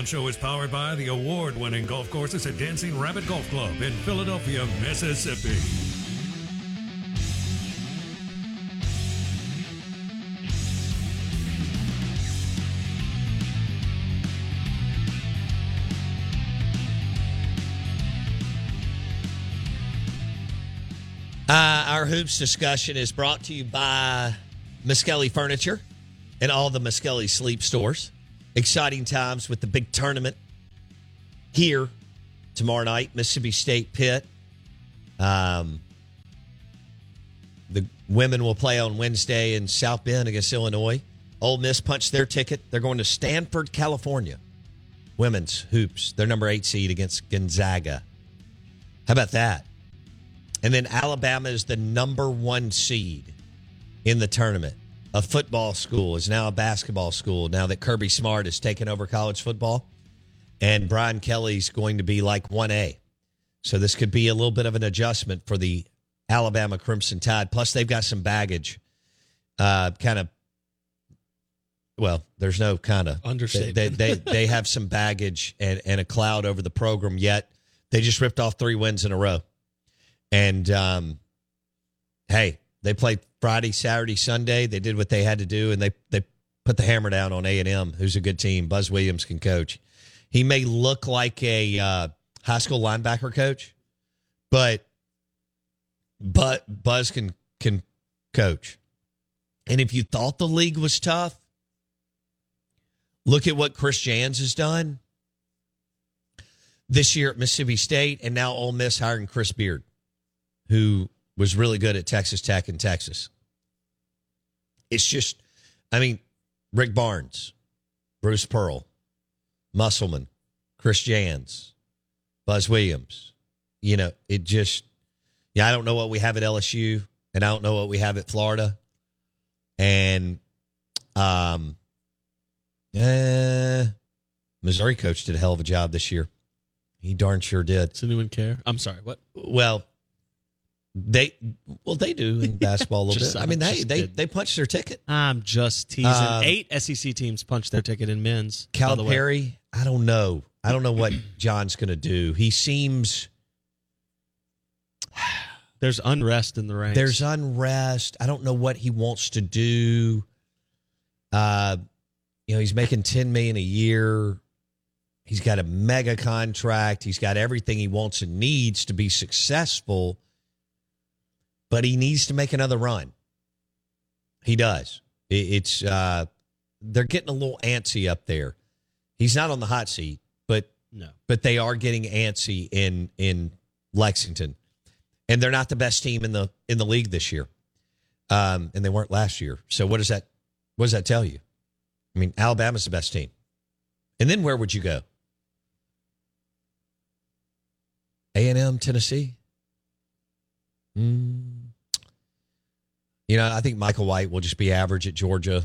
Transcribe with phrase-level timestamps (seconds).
[0.00, 3.92] Show is powered by the award winning golf courses at Dancing Rabbit Golf Club in
[3.92, 5.56] Philadelphia, Mississippi.
[21.48, 24.34] Uh, our hoops discussion is brought to you by
[24.84, 25.80] Muskelly Furniture
[26.40, 28.10] and all the Muskelly sleep stores.
[28.54, 30.36] Exciting times with the big tournament
[31.52, 31.88] here
[32.54, 34.26] tomorrow night, Mississippi State Pitt.
[35.18, 35.80] Um,
[37.70, 41.00] the women will play on Wednesday in South Bend against Illinois.
[41.40, 42.60] Ole Miss punched their ticket.
[42.70, 44.38] They're going to Stanford, California.
[45.16, 48.02] Women's hoops, their number eight seed against Gonzaga.
[49.08, 49.66] How about that?
[50.62, 53.32] And then Alabama is the number one seed
[54.04, 54.74] in the tournament.
[55.14, 59.06] A football school is now a basketball school now that Kirby Smart has taken over
[59.06, 59.88] college football.
[60.60, 62.96] And Brian Kelly's going to be like 1A.
[63.62, 65.84] So this could be a little bit of an adjustment for the
[66.28, 67.50] Alabama Crimson Tide.
[67.50, 68.80] Plus, they've got some baggage.
[69.58, 70.28] Uh, kind of,
[71.98, 73.74] well, there's no kind of Understatement.
[73.74, 77.50] They, they, they, they have some baggage and, and a cloud over the program, yet
[77.90, 79.40] they just ripped off three wins in a row.
[80.30, 81.18] And um,
[82.28, 84.66] hey, they played Friday, Saturday, Sunday.
[84.66, 86.22] They did what they had to do, and they they
[86.64, 88.68] put the hammer down on A and M, who's a good team.
[88.68, 89.80] Buzz Williams can coach.
[90.30, 92.08] He may look like a uh,
[92.44, 93.74] high school linebacker coach,
[94.50, 94.86] but
[96.20, 97.82] but Buzz can can
[98.32, 98.78] coach.
[99.66, 101.34] And if you thought the league was tough,
[103.26, 105.00] look at what Chris Jans has done
[106.88, 109.82] this year at Mississippi State, and now Ole Miss hiring Chris Beard,
[110.68, 113.28] who was really good at Texas Tech and Texas.
[114.90, 115.42] It's just,
[115.90, 116.18] I mean,
[116.72, 117.52] Rick Barnes,
[118.20, 118.86] Bruce Pearl,
[119.72, 120.28] Musselman,
[120.78, 121.74] Chris Jans,
[122.46, 123.32] Buzz Williams.
[123.80, 124.84] You know, it just,
[125.54, 127.98] yeah, I don't know what we have at LSU, and I don't know what we
[127.98, 128.78] have at Florida.
[129.78, 130.38] And,
[131.16, 131.76] um,
[132.94, 133.86] eh,
[134.62, 136.28] Missouri coach did a hell of a job this year.
[137.00, 137.94] He darn sure did.
[137.94, 138.58] Does anyone care?
[138.64, 138.98] I'm sorry.
[139.02, 139.18] What?
[139.34, 139.84] Well,
[140.94, 141.34] they
[141.84, 143.42] well they do in basketball a little Just- bit.
[143.42, 144.14] I mean, they they kidding.
[144.16, 145.02] they punched their ticket.
[145.08, 146.06] I'm just teasing.
[146.12, 148.68] Um, Eight SEC teams punched their ticket in men's.
[148.74, 148.78] way.
[148.80, 150.42] Calipari, I don't know.
[150.64, 152.32] I don't know what John's going to do.
[152.34, 153.28] He seems
[155.80, 156.94] There's unrest in the ranks.
[156.96, 158.16] there's unrest.
[158.20, 160.24] I don't know what he wants to do.
[161.32, 161.76] Uh,
[162.46, 164.38] you know, he's making ten million a year.
[165.24, 167.02] He's got a mega contract.
[167.02, 170.18] He's got everything he wants and needs to be successful,
[171.72, 173.14] but he needs to make another run.
[174.44, 175.00] He does.
[175.30, 176.26] It's uh,
[176.82, 178.56] they're getting a little antsy up there.
[179.16, 180.20] He's not on the hot seat.
[180.46, 181.08] but No.
[181.26, 183.52] but they are getting antsy in in
[183.94, 184.54] Lexington,
[185.30, 187.48] and they're not the best team in the in the league this year,
[188.28, 189.60] um, and they weren't last year.
[189.68, 190.26] So what does that
[190.76, 191.38] what does that tell you?
[192.14, 193.30] I mean, Alabama's the best team,
[194.20, 195.00] and then where would you go?
[198.34, 199.36] A and M, Tennessee.
[200.98, 201.21] Mm.
[203.32, 205.62] You know, I think Michael White will just be average at Georgia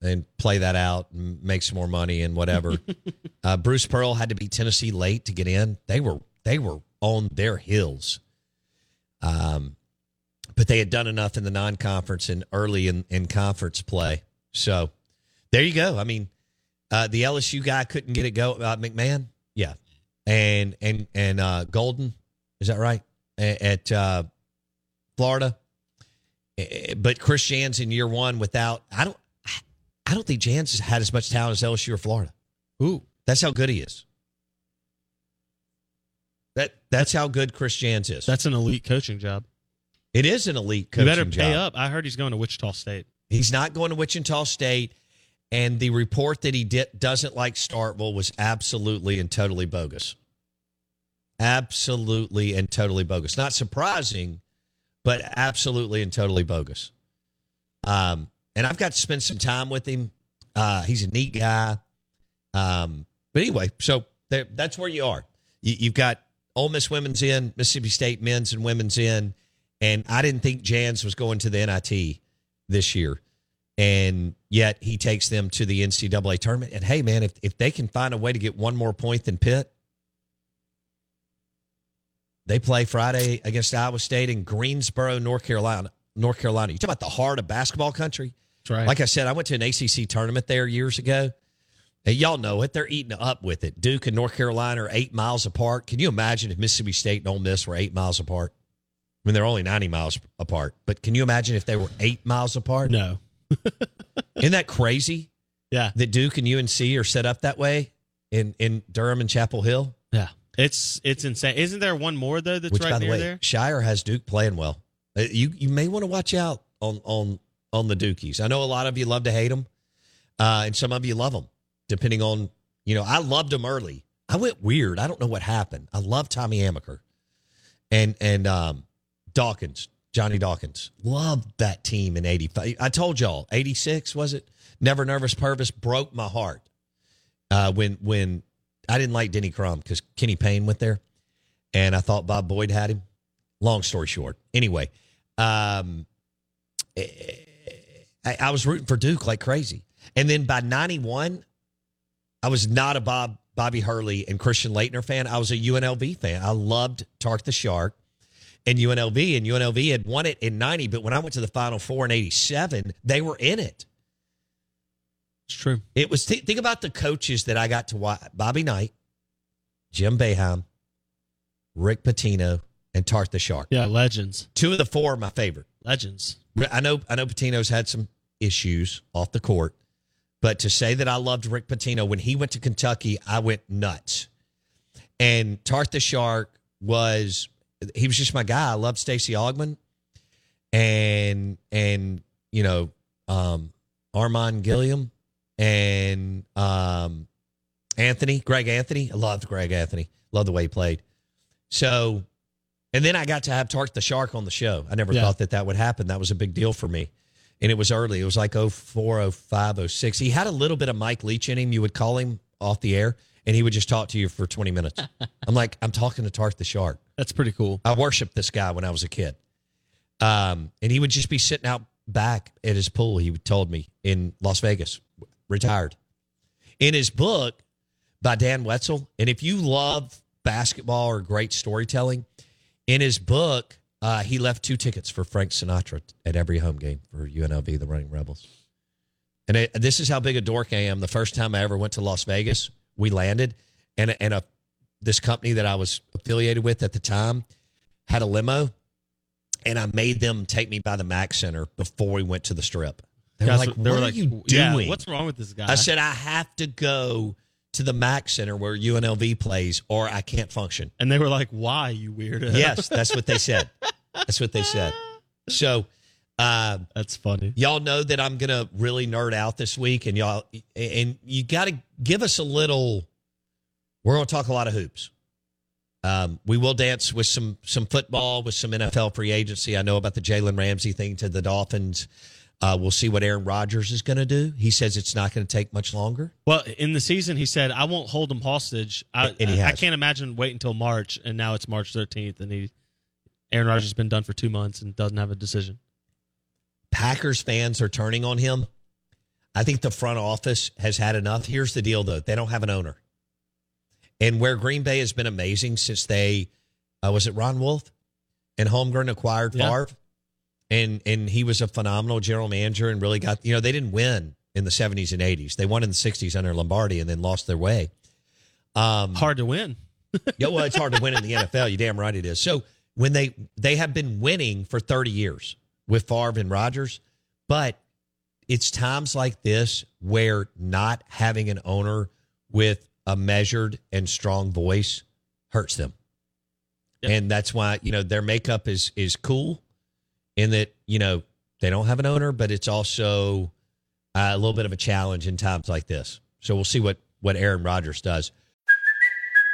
[0.00, 2.78] and play that out and make some more money and whatever.
[3.44, 5.76] uh, Bruce Pearl had to beat Tennessee late to get in.
[5.86, 8.20] They were they were on their heels.
[9.20, 9.76] Um,
[10.56, 14.22] but they had done enough in the non-conference and early in, in conference play.
[14.54, 14.88] So
[15.52, 15.98] there you go.
[15.98, 16.30] I mean,
[16.90, 18.52] uh, the LSU guy couldn't get it go.
[18.52, 19.74] Uh, McMahon, yeah,
[20.26, 22.14] and and and uh, Golden,
[22.62, 23.02] is that right?
[23.38, 24.22] A- At uh,
[25.18, 25.58] Florida,
[26.70, 29.16] Eh, but Chris Jans in year one without I don't
[30.06, 32.32] I don't think Jans has had as much talent as LSU or Florida.
[32.82, 33.02] Ooh.
[33.26, 34.06] That's how good he is.
[36.56, 38.26] That that's how good Chris Jans is.
[38.26, 39.44] That's an elite coaching job.
[40.12, 41.74] it is an elite You better pay job.
[41.74, 41.78] up.
[41.78, 43.06] I heard he's going to Wichita State.
[43.28, 44.94] He's not going to Wichita State,
[45.52, 50.16] and the report that he did, doesn't like Starkville was absolutely and totally bogus.
[51.38, 53.36] Absolutely and totally bogus.
[53.36, 54.40] Not surprising,
[55.04, 56.92] but absolutely and totally bogus.
[57.86, 60.10] Um, and I've got to spend some time with him.
[60.54, 61.78] Uh, he's a neat guy.
[62.52, 65.24] Um, but anyway, so there, that's where you are.
[65.62, 66.20] You, you've got
[66.56, 69.34] Ole Miss women's in, Mississippi State men's and women's in,
[69.80, 72.18] and I didn't think Jans was going to the NIT
[72.68, 73.20] this year,
[73.78, 76.72] and yet he takes them to the NCAA tournament.
[76.72, 79.24] And hey, man, if if they can find a way to get one more point
[79.24, 79.72] than Pitt,
[82.46, 85.92] they play Friday against Iowa State in Greensboro, North Carolina.
[86.16, 86.72] North Carolina.
[86.72, 88.34] You talk about the heart of basketball country.
[88.64, 88.86] That's right.
[88.86, 91.30] Like I said, I went to an ACC tournament there years ago.
[92.06, 92.72] And y'all know it.
[92.72, 93.78] They're eating up with it.
[93.80, 95.86] Duke and North Carolina are eight miles apart.
[95.86, 98.54] Can you imagine if Mississippi State and Ole Miss were eight miles apart?
[99.24, 100.74] I mean, they're only 90 miles apart.
[100.86, 102.90] But can you imagine if they were eight miles apart?
[102.90, 103.18] no.
[104.36, 105.30] Isn't that crazy
[105.70, 105.90] Yeah.
[105.96, 107.92] that Duke and UNC are set up that way
[108.30, 109.94] in, in Durham and Chapel Hill?
[110.58, 111.56] It's it's insane.
[111.56, 113.36] Isn't there one more though that's Which, right by the near way, there?
[113.38, 114.82] Scheyer has Duke playing well.
[115.16, 117.38] Uh, You you may want to watch out on on
[117.72, 118.40] on the Dukies.
[118.40, 119.66] I know a lot of you love to hate them,
[120.38, 121.46] uh, and some of you love them,
[121.88, 122.50] depending on
[122.84, 123.04] you know.
[123.04, 124.04] I loved them early.
[124.28, 124.98] I went weird.
[124.98, 125.88] I don't know what happened.
[125.92, 126.98] I love Tommy Amaker,
[127.90, 128.84] and and um,
[129.32, 130.90] Dawkins, Johnny Dawkins.
[131.02, 132.76] Loved that team in '85.
[132.80, 134.48] I told y'all, '86 was it?
[134.80, 136.62] Never Nervous Pervis broke my heart
[137.50, 138.42] uh, when when
[138.90, 141.00] I didn't like Denny Crum because Kenny Payne went there,
[141.72, 143.02] and I thought Bob Boyd had him.
[143.60, 144.90] Long story short, anyway,
[145.36, 146.06] um,
[146.96, 149.82] I, I was rooting for Duke like crazy,
[150.16, 151.44] and then by '91,
[152.42, 155.26] I was not a Bob Bobby Hurley and Christian Laettner fan.
[155.26, 156.42] I was a UNLV fan.
[156.42, 157.94] I loved Tark the Shark
[158.66, 160.88] and UNLV, and UNLV had won it in '90.
[160.88, 163.84] But when I went to the Final Four in '87, they were in it.
[165.50, 165.80] It's true.
[165.96, 168.92] It was think about the coaches that I got to watch: Bobby Knight,
[169.90, 170.62] Jim Boeheim,
[171.74, 172.60] Rick Pitino,
[172.94, 173.66] and Tark the Shark.
[173.70, 174.48] Yeah, legends.
[174.54, 175.66] Two of the four are my favorite.
[175.84, 176.36] Legends.
[176.70, 178.06] I know I know Pitino's had some
[178.38, 179.74] issues off the court,
[180.40, 183.62] but to say that I loved Rick Pitino when he went to Kentucky, I went
[183.68, 184.28] nuts.
[185.18, 187.48] And Tark the Shark was
[187.96, 188.70] he was just my guy.
[188.70, 189.78] I loved Stacey Augmon
[190.72, 192.90] and and you know
[193.26, 193.72] um
[194.14, 195.10] Armen Gilliam
[195.60, 197.28] and um
[197.98, 199.10] Anthony, Greg Anthony.
[199.12, 200.08] I loved Greg Anthony.
[200.32, 201.02] Loved the way he played.
[201.70, 202.24] So
[202.92, 204.86] and then I got to have Tark the Shark on the show.
[204.90, 205.20] I never Yeah.
[205.22, 206.08] thought that that would happen.
[206.08, 207.10] That was a big deal for me.
[207.60, 208.20] And it was early.
[208.20, 210.18] It was like 04, 05, 06.
[210.18, 211.72] He had a little bit of Mike Leach in him.
[211.72, 214.46] You would call him off the air and he would just talk to you for
[214.46, 215.00] 20 minutes.
[215.46, 217.00] I'm like, I'm talking to Tark the Shark.
[217.16, 217.80] That's pretty cool.
[217.84, 219.36] I worshiped this guy when I was a kid.
[220.20, 223.88] Um, and he would just be sitting out back at his pool, he told me,
[224.02, 225.00] in Las Vegas,
[225.50, 225.96] retired.
[226.78, 227.62] In his book
[228.22, 232.24] by Dan Wetzel, and if you love basketball or great storytelling,
[232.86, 237.00] in his book, uh, he left two tickets for Frank Sinatra at every home game
[237.10, 238.46] for UNLV, the Running Rebels.
[239.46, 241.00] And it, this is how big a dork I am.
[241.00, 243.54] The first time I ever went to Las Vegas, we landed,
[243.98, 244.44] and and a
[245.02, 247.44] this company that I was affiliated with at the time
[248.06, 248.70] had a limo,
[249.64, 252.62] and I made them take me by the Mack Center before we went to the
[252.62, 253.02] Strip.
[253.40, 255.66] They were Guys, like, "What are you yeah, doing?" what's wrong with this guy?
[255.66, 257.36] I said, "I have to go
[257.72, 261.48] to the Mack Center where UNLV plays, or I can't function." and they were like,
[261.50, 263.70] "Why, you weirdo?" yes, that's what they said.
[264.14, 264.92] That's what they said.
[265.48, 265.86] So,
[266.38, 267.54] uh, that's funny.
[267.56, 270.44] y'all know that I'm gonna really nerd out this week, and y'all,
[270.76, 273.06] and you got to give us a little
[274.04, 275.10] We're going to talk a lot of hoops.
[276.02, 279.76] Um, we will dance with some some football, with some NFL free agency.
[279.76, 282.06] I know about the Jalen Ramsey thing to the Dolphins.
[282.62, 284.52] Uh, we'll see what Aaron Rodgers is going to do.
[284.56, 286.34] He says it's not going to take much longer.
[286.46, 289.68] Well, in the season, he said, "I won't hold them hostage." I, And he I,
[289.68, 292.70] I can't imagine waiting until March, and now it's March 13th, and he,
[293.50, 295.78] Aaron Rodgers has been done for two months and doesn't have a decision.
[296.90, 298.66] Packers fans are turning on him.
[299.54, 301.46] I think the front office has had enough.
[301.46, 302.96] Here's the deal, though: they don't have an owner,
[304.20, 306.50] and where Green Bay has been amazing since they
[307.02, 307.90] uh, was it Ron Wolf
[308.58, 309.68] and Holmgren acquired Yeah.
[309.70, 309.88] Favre,
[310.70, 313.92] and and he was a phenomenal general manager and really got you know they didn't
[313.92, 315.56] win in the 70s and 80s.
[315.56, 317.90] They won in the 60s under Lombardi and then lost their way.
[318.74, 319.76] Um, Hard to win.
[320.38, 321.70] yeah, well, it's hard to win in the NFL.
[321.70, 322.40] You damn right it is.
[322.40, 327.00] So when they they have been winning for 30 years with Favre and Rodgers,
[327.48, 327.78] but
[328.48, 332.10] it's times like this where not having an owner
[332.50, 335.02] with a measured and strong voice
[335.50, 335.92] hurts them.
[337.02, 337.12] Yep.
[337.12, 339.62] And that's why, you know, their makeup is is cool
[340.40, 341.22] in that, you know,
[341.60, 343.52] they don't have an owner, but it's also
[344.14, 346.20] uh, a little bit of a challenge in times like this.
[346.40, 348.32] So we'll see what what Aaron Rodgers does.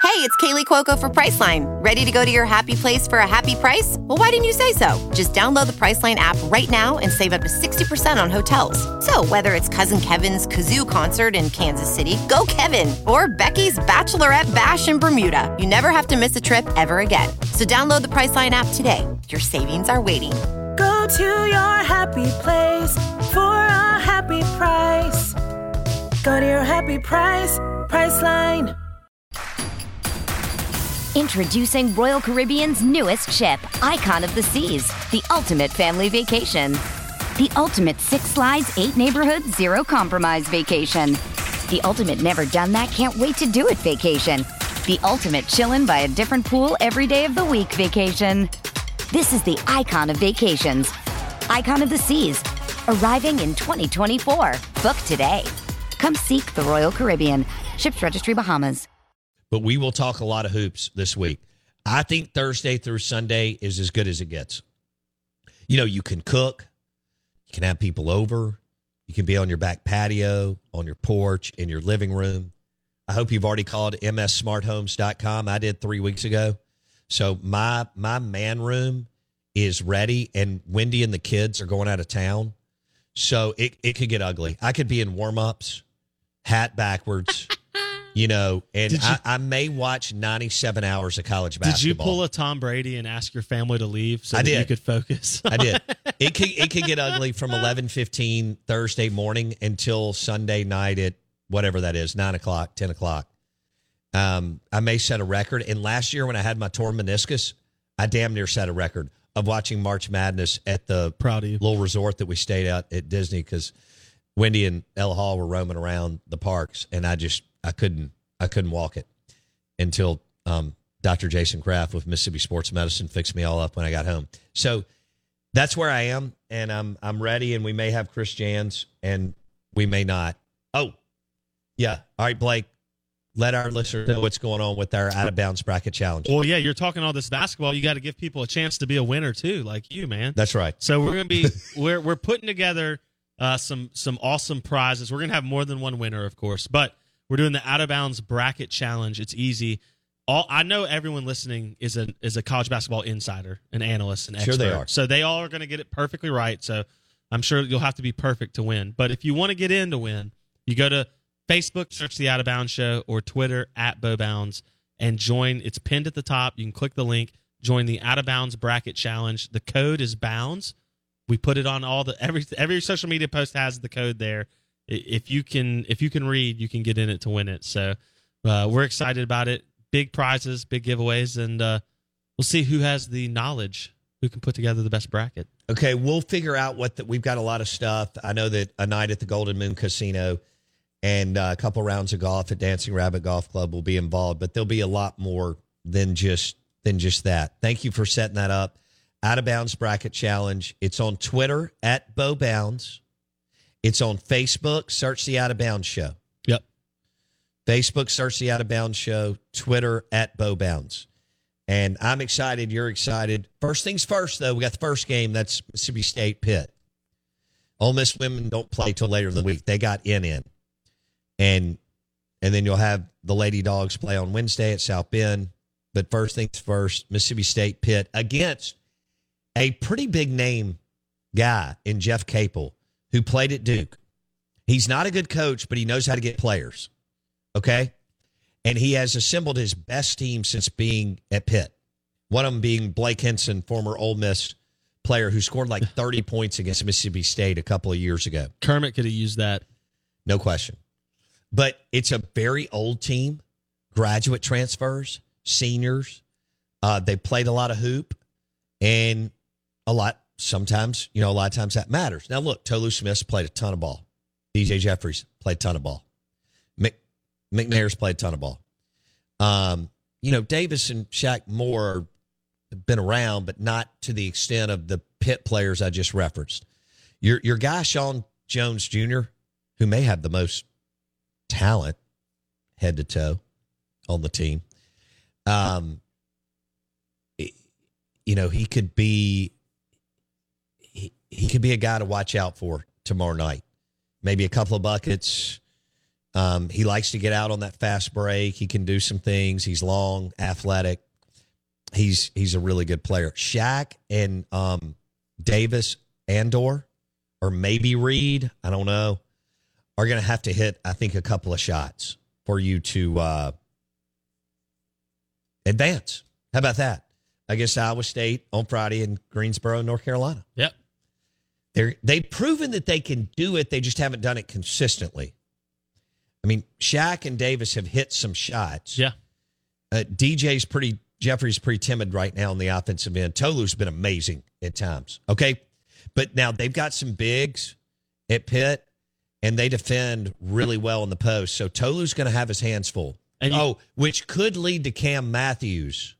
[0.02, 1.64] Hey, it's Kaley Cuoco for Priceline.
[1.84, 3.96] Ready to go to your happy place for a happy price?
[3.98, 5.10] Well, why didn't you say so?
[5.12, 8.78] Just download the Priceline app right now and save up to 60% on hotels.
[9.04, 14.54] So, whether it's Cousin Kevin's Kazoo concert in Kansas City, go Kevin, or Becky's Bachelorette
[14.54, 17.28] Bash in Bermuda, you never have to miss a trip ever again.
[17.52, 19.06] So, download the Priceline app today.
[19.28, 20.32] Your savings are waiting.
[21.06, 22.94] Go to your happy place
[23.32, 25.34] for a happy price.
[26.24, 28.76] Go to your happy price, Priceline.
[31.14, 36.72] Introducing Royal Caribbean's newest ship, Icon of the Seas, the ultimate family vacation.
[37.38, 41.12] The ultimate six slides, eight neighborhoods, zero compromise vacation.
[41.70, 44.44] The ultimate never done that, can't wait to do it vacation.
[44.86, 48.50] The ultimate chillin' by a different pool every day of the week vacation.
[49.12, 50.90] This is the icon of vacations.
[51.48, 52.42] Icon of the Seas,
[52.88, 54.54] arriving in 2024.
[54.82, 55.44] Book today.
[55.98, 57.46] Come seek the Royal Caribbean.
[57.78, 58.88] Ships Registry Bahamas.
[59.50, 61.40] but we will talk a lot of hoops this week.
[61.84, 64.60] I think Thursday through Sunday is as good as it gets.
[65.68, 66.66] You know, you can cook,
[67.46, 68.58] you can have people over,
[69.06, 72.52] you can be on your back patio, on your porch, in your living room.
[73.06, 75.48] I hope you've already called mssmarthomes.com.
[75.48, 76.56] I did three weeks ago.
[77.08, 79.06] So my my man room
[79.54, 82.52] is ready and Wendy and the kids are going out of town.
[83.14, 84.58] So it, it could get ugly.
[84.60, 85.82] I could be in warm ups,
[86.44, 87.48] hat backwards,
[88.14, 91.72] you know, and you- I, I may watch 97 hours of college basketball.
[91.78, 94.50] Did you pull a Tom Brady and ask your family to leave so I that
[94.58, 95.40] you could focus?
[95.44, 95.80] I did.
[96.18, 101.12] It could it could get ugly from eleven fifteen Thursday morning until Sunday night at
[101.48, 103.28] whatever that is, nine o'clock, ten o'clock.
[104.14, 105.62] Um, I may set a record.
[105.62, 107.52] And last year when I had my torn meniscus,
[107.98, 111.58] I damn near set a record of watching March Madness at the Proud of you.
[111.60, 113.72] little resort that we stayed at at Disney because
[114.36, 118.48] Wendy and Ella Hall were roaming around the parks, and I just I couldn't I
[118.48, 119.06] couldn't walk it
[119.78, 121.28] until um, Dr.
[121.28, 124.28] Jason Kraft with Mississippi Sports Medicine fixed me all up when I got home.
[124.54, 124.84] So
[125.52, 127.54] that's where I am, and I'm I'm ready.
[127.54, 129.34] And we may have Chris Jans, and
[129.74, 130.36] we may not.
[130.74, 130.92] Oh,
[131.76, 132.00] yeah.
[132.18, 132.64] All right, Blake.
[133.36, 136.26] Let our listeners know what's going on with our out of bounds bracket challenge.
[136.28, 137.74] Well, yeah, you're talking all this basketball.
[137.74, 140.32] You got to give people a chance to be a winner too, like you, man.
[140.34, 140.74] That's right.
[140.78, 142.98] So we're gonna be we're we're putting together
[143.38, 145.12] uh, some some awesome prizes.
[145.12, 146.94] We're gonna have more than one winner, of course, but
[147.28, 149.20] we're doing the out of bounds bracket challenge.
[149.20, 149.80] It's easy.
[150.28, 154.36] All I know, everyone listening is a is a college basketball insider, an analyst, an
[154.36, 154.52] expert.
[154.52, 154.86] Sure they are.
[154.86, 156.62] So they all are going to get it perfectly right.
[156.64, 156.84] So
[157.30, 158.94] I'm sure you'll have to be perfect to win.
[158.96, 160.32] But if you want to get in to win,
[160.66, 161.06] you go to
[161.48, 164.62] Facebook, search the Out of Bounds Show, or Twitter at BoBounds,
[164.98, 165.60] and join.
[165.64, 166.54] It's pinned at the top.
[166.56, 167.32] You can click the link.
[167.62, 169.50] Join the Out of Bounds Bracket Challenge.
[169.50, 170.74] The code is Bounds.
[171.28, 174.46] We put it on all the every every social media post has the code there.
[174.86, 177.64] If you can if you can read, you can get in it to win it.
[177.64, 177.94] So
[178.44, 179.64] uh, we're excited about it.
[179.90, 181.80] Big prizes, big giveaways, and uh,
[182.36, 185.48] we'll see who has the knowledge, who can put together the best bracket.
[185.68, 188.10] Okay, we'll figure out what the, we've got a lot of stuff.
[188.22, 190.38] I know that a night at the Golden Moon Casino
[191.06, 194.40] and uh, a couple rounds of golf at Dancing Rabbit Golf Club will be involved,
[194.40, 197.54] but there'll be a lot more than just than just that.
[197.62, 198.80] Thank you for setting that up.
[199.22, 200.74] Out of Bounds Bracket Challenge.
[200.80, 203.02] It's on Twitter at Bo Bounds.
[203.84, 204.90] It's on Facebook.
[204.90, 206.10] Search the Out of Bounds Show.
[206.48, 206.64] Yep.
[207.68, 209.36] Facebook, search the Out of Bounds Show.
[209.52, 211.06] Twitter at Bo Bounds.
[211.68, 212.72] And I'm excited.
[212.72, 213.46] You're excited.
[213.60, 215.32] First things first, though, we got the first game.
[215.32, 216.72] That's Mississippi State Pitt.
[217.78, 219.64] Ole Miss women don't play till later in the week.
[219.64, 220.42] They got in in.
[221.38, 221.78] And
[222.42, 225.50] and then you'll have the Lady Dogs play on Wednesday at South Bend.
[225.94, 228.76] But first things first, Mississippi State Pitt against
[229.56, 230.78] a pretty big name
[231.34, 232.74] guy in Jeff Capel
[233.12, 233.98] who played at Duke.
[234.66, 236.90] He's not a good coach, but he knows how to get players.
[237.56, 237.92] Okay.
[238.64, 241.72] And he has assembled his best team since being at Pitt.
[242.28, 244.54] One of them being Blake Hinson, former Ole Miss
[245.04, 248.48] player who scored like 30 points against Mississippi State a couple of years ago.
[248.60, 249.62] Kermit could have used that.
[250.26, 250.76] No question.
[251.52, 253.40] But it's a very old team,
[253.94, 256.22] graduate transfers, seniors.
[256.82, 258.14] Uh, they played a lot of hoop
[258.80, 259.30] and
[259.86, 262.28] a lot, sometimes, you know, a lot of times that matters.
[262.28, 264.04] Now, look, Tolu Smith's played a ton of ball.
[264.54, 266.04] DJ Jeffries played a ton of ball.
[266.78, 266.94] Mc,
[267.54, 268.60] McNair's played a ton of ball.
[269.40, 269.90] Um,
[270.22, 272.06] you know, Davis and Shaq Moore
[272.70, 276.66] have been around, but not to the extent of the Pitt players I just referenced.
[277.20, 279.20] Your your guy Shawn Jones Jr.,
[279.78, 280.64] who may have the most
[281.48, 281.96] talent
[282.78, 283.40] head to toe
[284.08, 284.62] on the team.
[285.46, 286.00] Um,
[288.26, 289.52] you know, he could be
[290.80, 293.62] he, he could be a guy to watch out for tomorrow night.
[294.22, 295.60] Maybe a couple of buckets.
[296.34, 298.54] Um, he likes to get out on that fast break.
[298.54, 299.64] He can do some things.
[299.64, 301.00] He's long, athletic.
[301.94, 303.30] He's he's a really good player.
[303.30, 304.96] Shaq and um,
[305.42, 305.96] Davis
[306.28, 306.86] Andor,
[307.40, 309.20] or maybe Reed, I don't know,
[309.98, 310.80] are going to have to hit.
[310.84, 313.52] I think a couple of shots for you to uh,
[315.64, 316.22] advance.
[316.52, 317.04] How about that?
[317.48, 320.44] Against Iowa State on Friday in Greensboro, North Carolina.
[320.56, 320.74] Yep.
[321.74, 323.70] They're, they've proven that they can do it.
[323.70, 325.34] They just haven't done it consistently.
[326.42, 328.98] I mean, Shaq and Davis have hit some shots.
[328.98, 329.12] Yeah.
[329.92, 333.34] Uh, DJ's pretty, Jeffries's pretty timid right now on the offensive end.
[333.34, 335.20] Tolu's been amazing at times.
[335.28, 335.60] Okay.
[336.14, 337.76] But now they've got some bigs
[338.30, 338.84] at Pitt
[339.42, 341.54] and they defend really well in the post.
[341.56, 343.18] So Tolu's going to have his hands full.
[343.40, 346.14] You- oh, which could lead to Cam Matthews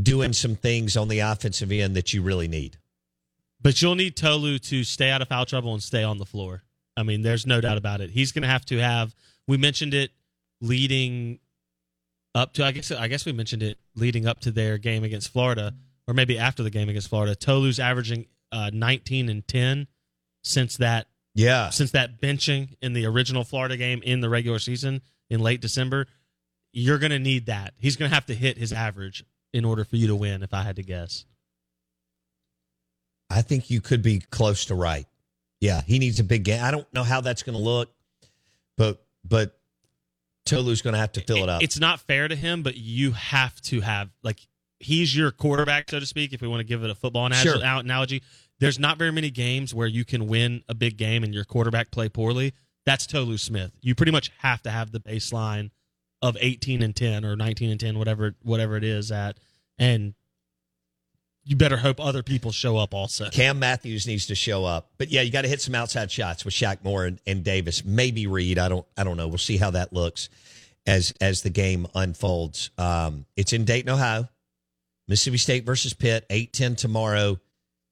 [0.00, 2.78] doing some things on the offensive end that you really need.
[3.60, 6.62] But you'll need Tolu to stay out of foul trouble and stay on the floor.
[6.96, 8.10] I mean, there's no doubt about it.
[8.10, 9.14] He's going to have to have.
[9.46, 10.10] We mentioned it
[10.60, 11.38] leading
[12.34, 12.64] up to.
[12.64, 12.90] I guess.
[12.90, 15.74] I guess we mentioned it leading up to their game against Florida,
[16.08, 17.34] or maybe after the game against Florida.
[17.34, 19.86] Tolu's averaging uh, 19 and 10
[20.42, 21.70] since that Yeah.
[21.70, 25.00] since that benching in the original Florida game in the regular season
[25.30, 26.06] in late December.
[26.72, 27.74] You're going to need that.
[27.78, 30.42] He's going to have to hit his average in order for you to win.
[30.42, 31.26] If I had to guess.
[33.30, 35.06] I think you could be close to right.
[35.60, 36.62] Yeah, he needs a big game.
[36.62, 37.90] I don't know how that's going to look,
[38.76, 39.58] but but
[40.44, 41.62] Tolu's going to have to fill it up.
[41.62, 44.40] It's not fair to him, but you have to have like
[44.80, 46.32] he's your quarterback, so to speak.
[46.32, 47.60] If we want to give it a football analogy, Sure.
[47.62, 48.22] analogy,
[48.62, 51.90] there's not very many games where you can win a big game and your quarterback
[51.90, 52.54] play poorly.
[52.86, 53.72] That's Tolu Smith.
[53.80, 55.72] You pretty much have to have the baseline
[56.22, 59.36] of 18 and 10 or 19 and 10, whatever whatever it is at,
[59.80, 60.14] and
[61.44, 63.28] you better hope other people show up also.
[63.30, 66.44] Cam Matthews needs to show up, but yeah, you got to hit some outside shots
[66.44, 67.84] with Shaq Moore and, and Davis.
[67.84, 68.60] Maybe Reed.
[68.60, 68.86] I don't.
[68.96, 69.26] I don't know.
[69.26, 70.28] We'll see how that looks
[70.86, 72.70] as as the game unfolds.
[72.78, 74.28] Um, it's in Dayton, Ohio.
[75.08, 77.40] Mississippi State versus Pitt, eight ten tomorrow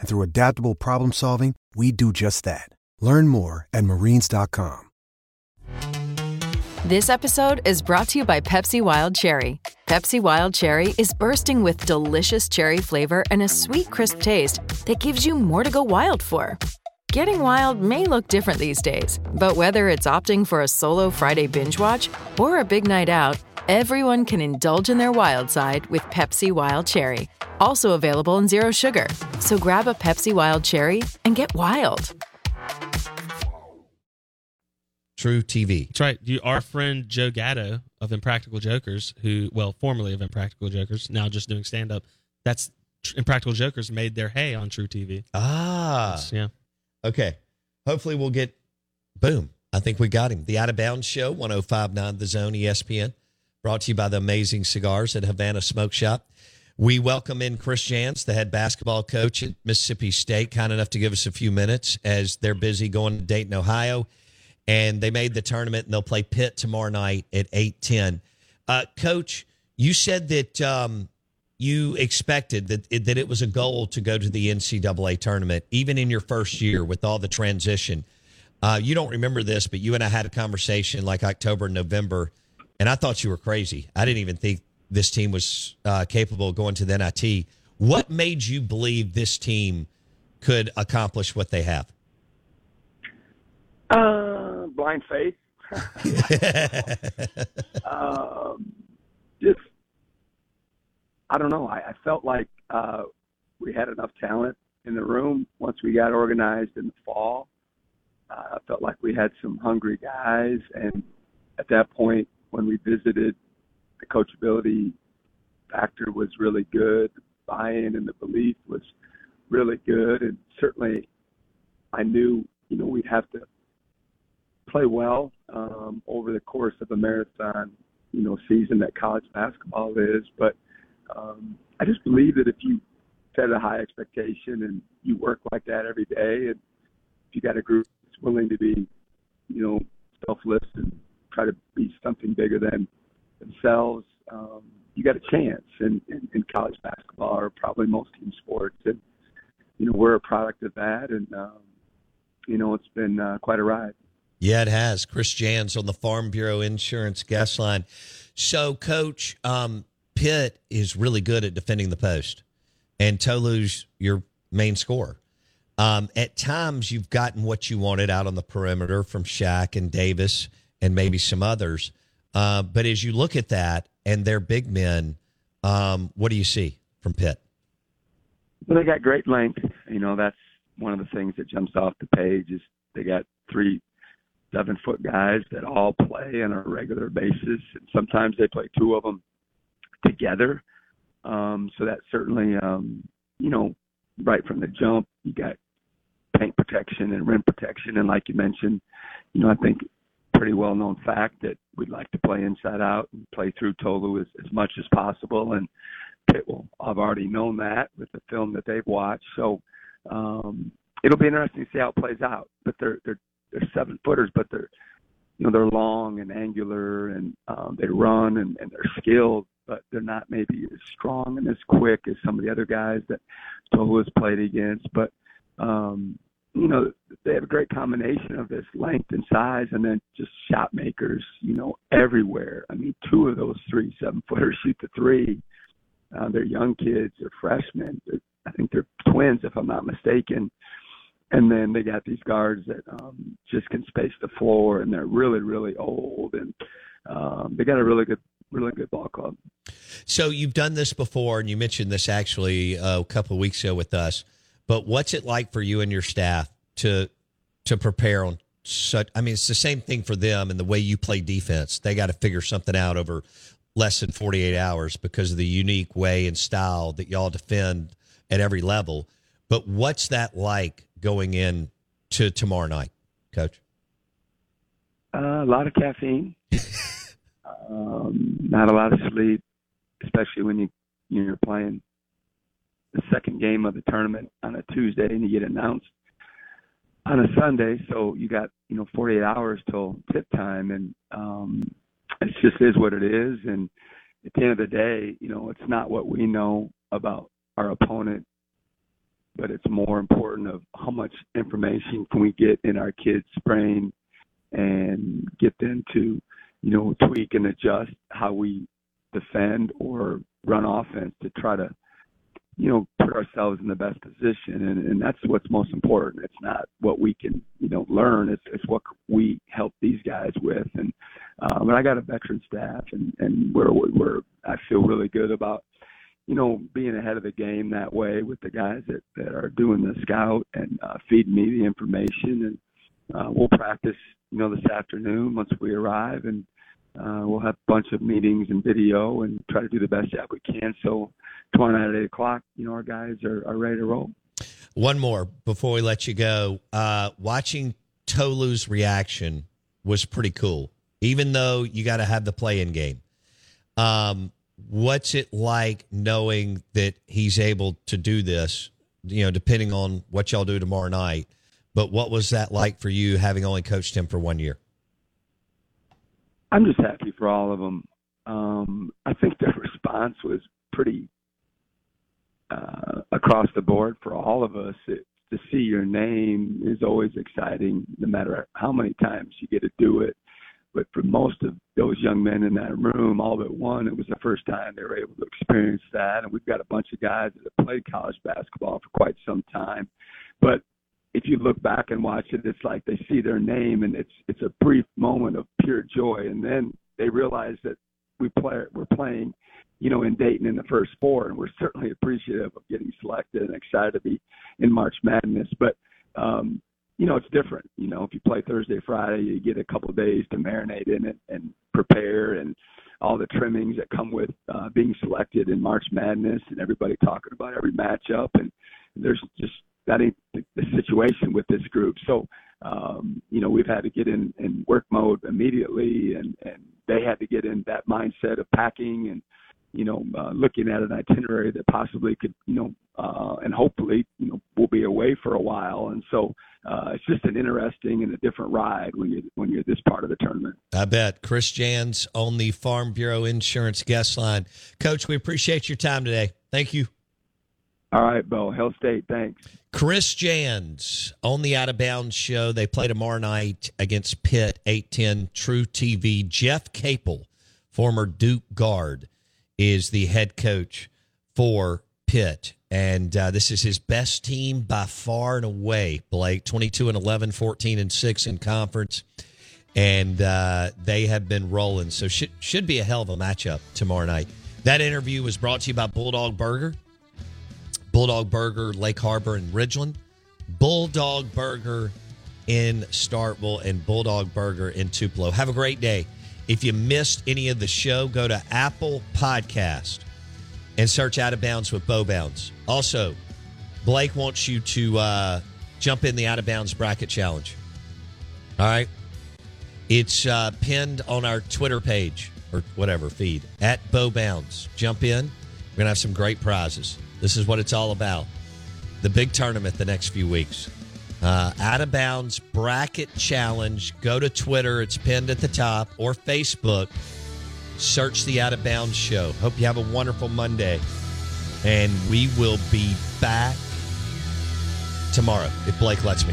[0.00, 2.68] And through adaptable problem solving, we do just that.
[3.00, 4.82] Learn more at marines.com.
[6.86, 9.60] This episode is brought to you by Pepsi Wild Cherry.
[9.88, 15.00] Pepsi Wild Cherry is bursting with delicious cherry flavor and a sweet, crisp taste that
[15.00, 16.56] gives you more to go wild for.
[17.16, 21.46] Getting wild may look different these days, but whether it's opting for a solo Friday
[21.46, 26.02] binge watch or a big night out, everyone can indulge in their wild side with
[26.10, 27.26] Pepsi Wild Cherry.
[27.58, 29.06] Also available in Zero Sugar.
[29.40, 32.12] So grab a Pepsi Wild Cherry and get wild.
[35.18, 35.86] truTV.
[35.86, 36.18] That's right.
[36.22, 41.30] You, our friend Joe Gatto of Impractical Jokers, who, well, formerly of Impractical Jokers, now
[41.30, 42.04] just doing stand up.
[42.44, 42.70] That's
[43.16, 45.24] Impractical Jokers made their hay on truTV.
[45.32, 46.48] Ah, That's- yeah.
[47.06, 47.36] Okay.
[47.86, 48.56] Hopefully we'll get
[49.20, 49.50] boom.
[49.72, 50.44] I think we got him.
[50.44, 53.14] The Out of Bounds Show, 1059 The Zone ESPN,
[53.62, 56.28] brought to you by the amazing cigars at Havana Smoke Shop.
[56.76, 60.98] We welcome in Chris Jans, the head basketball coach at Mississippi State, kind enough to
[60.98, 64.08] give us a few minutes as they're busy going to Dayton, Ohio.
[64.66, 68.20] And they made the tournament and they'll play Pitt tomorrow night at 810.
[68.66, 71.08] Uh, coach, you said that um,
[71.58, 75.64] you expected that it, that it was a goal to go to the NCAA tournament,
[75.70, 78.04] even in your first year with all the transition.
[78.62, 82.32] Uh, you don't remember this, but you and I had a conversation like October, November,
[82.78, 83.88] and I thought you were crazy.
[83.94, 87.46] I didn't even think this team was uh, capable of going to the NIT.
[87.78, 89.86] What made you believe this team
[90.40, 91.90] could accomplish what they have?
[93.90, 95.34] Uh, blind faith.
[97.84, 98.72] um,
[99.40, 99.58] just,
[101.30, 101.68] I don't know.
[101.68, 103.02] I, I felt like uh,
[103.60, 107.48] we had enough talent in the room once we got organized in the fall.
[108.30, 111.02] Uh, I felt like we had some hungry guys, and
[111.58, 113.34] at that point, when we visited,
[114.00, 114.92] the coachability
[115.70, 117.10] factor was really good.
[117.14, 118.82] The buy-in and the belief was
[119.48, 121.08] really good, and certainly,
[121.92, 123.40] I knew you know we'd have to
[124.68, 127.70] play well um, over the course of a marathon,
[128.12, 130.24] you know, season that college basketball is.
[130.38, 130.56] But
[131.14, 132.80] um, I just believe that if you
[133.34, 136.58] set a high expectation and you work like that every day, and
[137.28, 138.86] if you got a group that's willing to be,
[139.48, 139.80] you know,
[140.26, 140.90] selfless and
[141.32, 142.88] try to be something bigger than
[143.38, 144.62] themselves, um,
[144.94, 148.76] you got a chance in, in, in college basketball or probably most team sports.
[148.86, 148.98] And
[149.78, 151.58] you know, we're a product of that, and um,
[152.48, 153.92] you know, it's been uh, quite a ride.
[154.38, 155.04] Yeah, it has.
[155.04, 157.84] Chris Jans on the Farm Bureau Insurance guest line.
[158.34, 159.84] So, Coach, um,
[160.16, 162.42] Pitt is really good at defending the post,
[162.98, 165.20] and Tolu's your main scorer.
[165.78, 169.90] Um, at times, you've gotten what you wanted out on the perimeter from Shaq and
[169.90, 170.48] Davis
[170.80, 171.92] and maybe some others.
[172.34, 175.16] Uh, but as you look at that and their big men,
[175.62, 177.38] um, what do you see from Pitt?
[178.66, 179.58] Well, they got great length.
[179.90, 180.36] You know, that's
[180.78, 182.60] one of the things that jumps off the page is
[182.94, 183.80] they got three
[184.54, 187.60] seven foot guys that all play on a regular basis.
[187.74, 189.22] And sometimes they play two of them
[190.04, 190.62] together.
[191.24, 193.02] Um, so that certainly, um,
[193.38, 193.74] you know,
[194.22, 195.56] right from the jump, you got
[196.38, 197.98] paint protection and rim protection.
[197.98, 198.80] And like you mentioned,
[199.32, 199.78] you know, I think
[200.34, 204.20] pretty well known fact that we'd like to play inside out and play through Tolu
[204.20, 205.54] as, as much as possible.
[205.54, 205.68] And
[206.30, 209.24] Pitt will have already known that with the film that they've watched.
[209.36, 209.60] So
[210.10, 210.70] um,
[211.04, 212.48] it'll be interesting to see how it plays out.
[212.64, 213.18] But they're they're
[213.52, 214.68] they're seven footers, but they're
[215.38, 219.82] you know they're long and angular and um, they run and, and they're skilled, but
[219.90, 223.20] they're not maybe as strong and as quick as some of the other guys that
[223.74, 224.86] Tolu has played against.
[224.92, 225.12] But
[225.58, 226.18] um,
[226.54, 226.92] you know
[227.24, 231.24] they have a great combination of this length and size, and then just shot makers,
[231.40, 232.64] you know, everywhere.
[232.70, 235.42] I mean, two of those three seven footers shoot the three.
[236.16, 238.00] Uh, they're young kids, they're freshmen.
[238.06, 240.50] They're, I think they're twins, if I'm not mistaken.
[241.32, 245.06] And then they got these guards that um, just can space the floor, and they're
[245.06, 246.54] really, really old, and
[247.10, 249.36] um, they got a really good, really good ball club.
[250.04, 253.62] So you've done this before, and you mentioned this actually uh, a couple of weeks
[253.64, 254.24] ago with us.
[254.66, 257.08] But what's it like for you and your staff to
[257.64, 259.08] to prepare on such?
[259.14, 261.78] I mean, it's the same thing for them and the way you play defense.
[261.78, 263.22] They got to figure something out over
[263.74, 267.90] less than forty eight hours because of the unique way and style that y'all defend
[268.30, 269.08] at every level.
[269.48, 271.70] But what's that like going in
[272.10, 272.90] to tomorrow night,
[273.32, 273.60] Coach?
[275.14, 276.34] Uh, a lot of caffeine,
[277.70, 279.42] um, not a lot of sleep,
[280.04, 280.68] especially when you
[281.08, 281.80] you're playing
[282.92, 285.86] the second game of the tournament on a Tuesday and you get announced
[287.06, 287.78] on a Sunday.
[287.90, 291.62] So you got you know 48 hours till tip time, and um,
[292.20, 293.38] it just is what it is.
[293.46, 293.70] And
[294.24, 297.70] at the end of the day, you know, it's not what we know about our
[297.70, 298.26] opponent
[299.36, 303.92] but it's more important of how much information can we get in our kids' brain
[304.52, 306.20] and get them to,
[306.62, 308.66] you know, tweak and adjust how we
[309.12, 311.68] defend or run offense to try to,
[312.56, 314.68] you know, put ourselves in the best position.
[314.68, 316.24] And, and that's what's most important.
[316.24, 318.28] It's not what we can, you know, learn.
[318.28, 320.66] It's, it's what we help these guys with.
[320.74, 320.92] And,
[321.40, 325.30] um, and I got a veteran staff and, and we're, we're, I feel really good
[325.30, 325.64] about,
[326.26, 329.52] you know, being ahead of the game that way with the guys that, that are
[329.56, 332.14] doing the scout and uh, feeding me the information.
[332.24, 332.58] And
[333.14, 333.96] uh, we'll practice,
[334.36, 336.44] you know, this afternoon once we arrive, and
[337.00, 340.12] uh, we'll have a bunch of meetings and video and try to do the best
[340.12, 340.74] job we can.
[340.82, 341.10] So
[341.54, 344.10] tomorrow night at eight o'clock, you know, our guys are, are ready to roll.
[344.74, 346.60] One more before we let you go.
[346.70, 349.46] Uh, watching Tolu's reaction
[349.84, 350.70] was pretty cool,
[351.00, 353.00] even though you got to have the play in game.
[353.78, 354.32] Um,
[354.68, 358.68] what's it like knowing that he's able to do this,
[359.02, 361.26] you know, depending on what y'all do tomorrow night?
[361.76, 364.58] But what was that like for you having only coached him for one year?
[366.50, 367.84] I'm just happy for all of them.
[368.24, 370.40] Um, I think their response was
[370.72, 371.10] pretty
[372.50, 374.74] uh, across the board for all of us.
[374.88, 379.60] It, to see your name is always exciting, no matter how many times you get
[379.60, 380.16] to do it.
[380.72, 384.06] But for most of those young men in that room, all but one, it was
[384.08, 386.24] the first time they were able to experience that.
[386.24, 389.44] And we've got a bunch of guys that have played college basketball for quite some
[389.52, 389.88] time.
[390.40, 390.62] But
[391.16, 394.10] if you look back and watch it, it's like they see their name and it's
[394.28, 397.76] it's a brief moment of pure joy, and then they realize that
[398.20, 399.32] we play we're playing,
[399.80, 403.42] you know, in Dayton in the first four, and we're certainly appreciative of getting selected
[403.42, 404.20] and excited to be
[404.58, 405.48] in March Madness.
[405.58, 405.76] But
[406.16, 406.60] um,
[406.98, 407.68] you know, it's different.
[407.78, 410.94] You know, if you play Thursday, Friday, you get a couple of days to marinate
[410.94, 412.54] in it and prepare and
[413.00, 417.32] all the trimmings that come with uh, being selected in March Madness and everybody talking
[417.32, 418.52] about every matchup and
[418.96, 419.52] there's just
[419.86, 420.42] that ain't the,
[420.74, 421.96] situation with this group.
[422.06, 422.26] So,
[422.62, 427.02] um, you know, we've had to get in, in work mode immediately, and, and they
[427.02, 429.22] had to get in that mindset of packing and,
[429.72, 434.06] you know, uh, looking at an itinerary that possibly could, you know, uh, and hopefully,
[434.18, 435.88] you know, we'll be away for a while.
[435.88, 439.62] And so uh, it's just an interesting and a different ride when you're when you're
[439.64, 440.56] this part of the tournament.
[440.74, 441.22] I bet.
[441.22, 444.46] Chris Jans on the Farm Bureau Insurance guest line.
[444.80, 446.30] Coach, we appreciate your time today.
[446.50, 446.86] Thank you.
[447.96, 448.50] All right, Bo.
[448.50, 449.40] Hail State, thanks.
[449.72, 452.52] Chris Jans on the Out of Bounds show.
[452.52, 456.28] They play tomorrow night against Pitt, 810 truTV.
[456.28, 457.26] Jeff Capel,
[457.70, 459.08] former Duke guard,
[459.56, 460.90] is the head coach
[461.34, 462.52] for Pitt.
[462.70, 466.44] And uh, this is his best team by far and away, Blake.
[466.44, 469.04] 22 and 11, 14 and 6 in conference.
[469.74, 471.88] And uh, they have been rolling.
[471.88, 474.28] So should, should be a hell of a matchup tomorrow night.
[474.64, 476.74] That interview was brought to you by Bulldog Burger.
[477.96, 479.94] Bulldog Burger, Lake Harbor, and Ridgeland.
[480.50, 481.90] Bulldog Burger
[482.46, 485.30] in Starkville and Bulldog Burger in Tupelo.
[485.30, 486.06] Have a great day.
[486.46, 490.00] If you missed any of the show, go to Apple Podcast
[490.76, 492.52] and search Out of Bounds with Bo Bounds.
[492.68, 493.14] Also,
[493.86, 495.40] Blake wants you to uh,
[495.80, 497.56] jump in the Out of Bounds Bracket Challenge.
[498.58, 498.90] All right.
[499.88, 504.68] It's uh, pinned on our Twitter page or whatever feed at Bo Bounds.
[504.76, 505.30] Jump in.
[505.76, 506.96] We're going to have some great prizes.
[507.20, 508.24] This is what it's all about.
[509.02, 510.70] The big tournament the next few weeks.
[511.22, 513.92] Uh, out of bounds bracket challenge.
[514.00, 514.80] Go to Twitter.
[514.80, 516.88] It's pinned at the top or Facebook.
[517.76, 519.32] Search the Out of Bounds show.
[519.32, 520.80] Hope you have a wonderful Monday.
[521.62, 523.54] And we will be back
[525.12, 526.32] tomorrow if Blake lets me.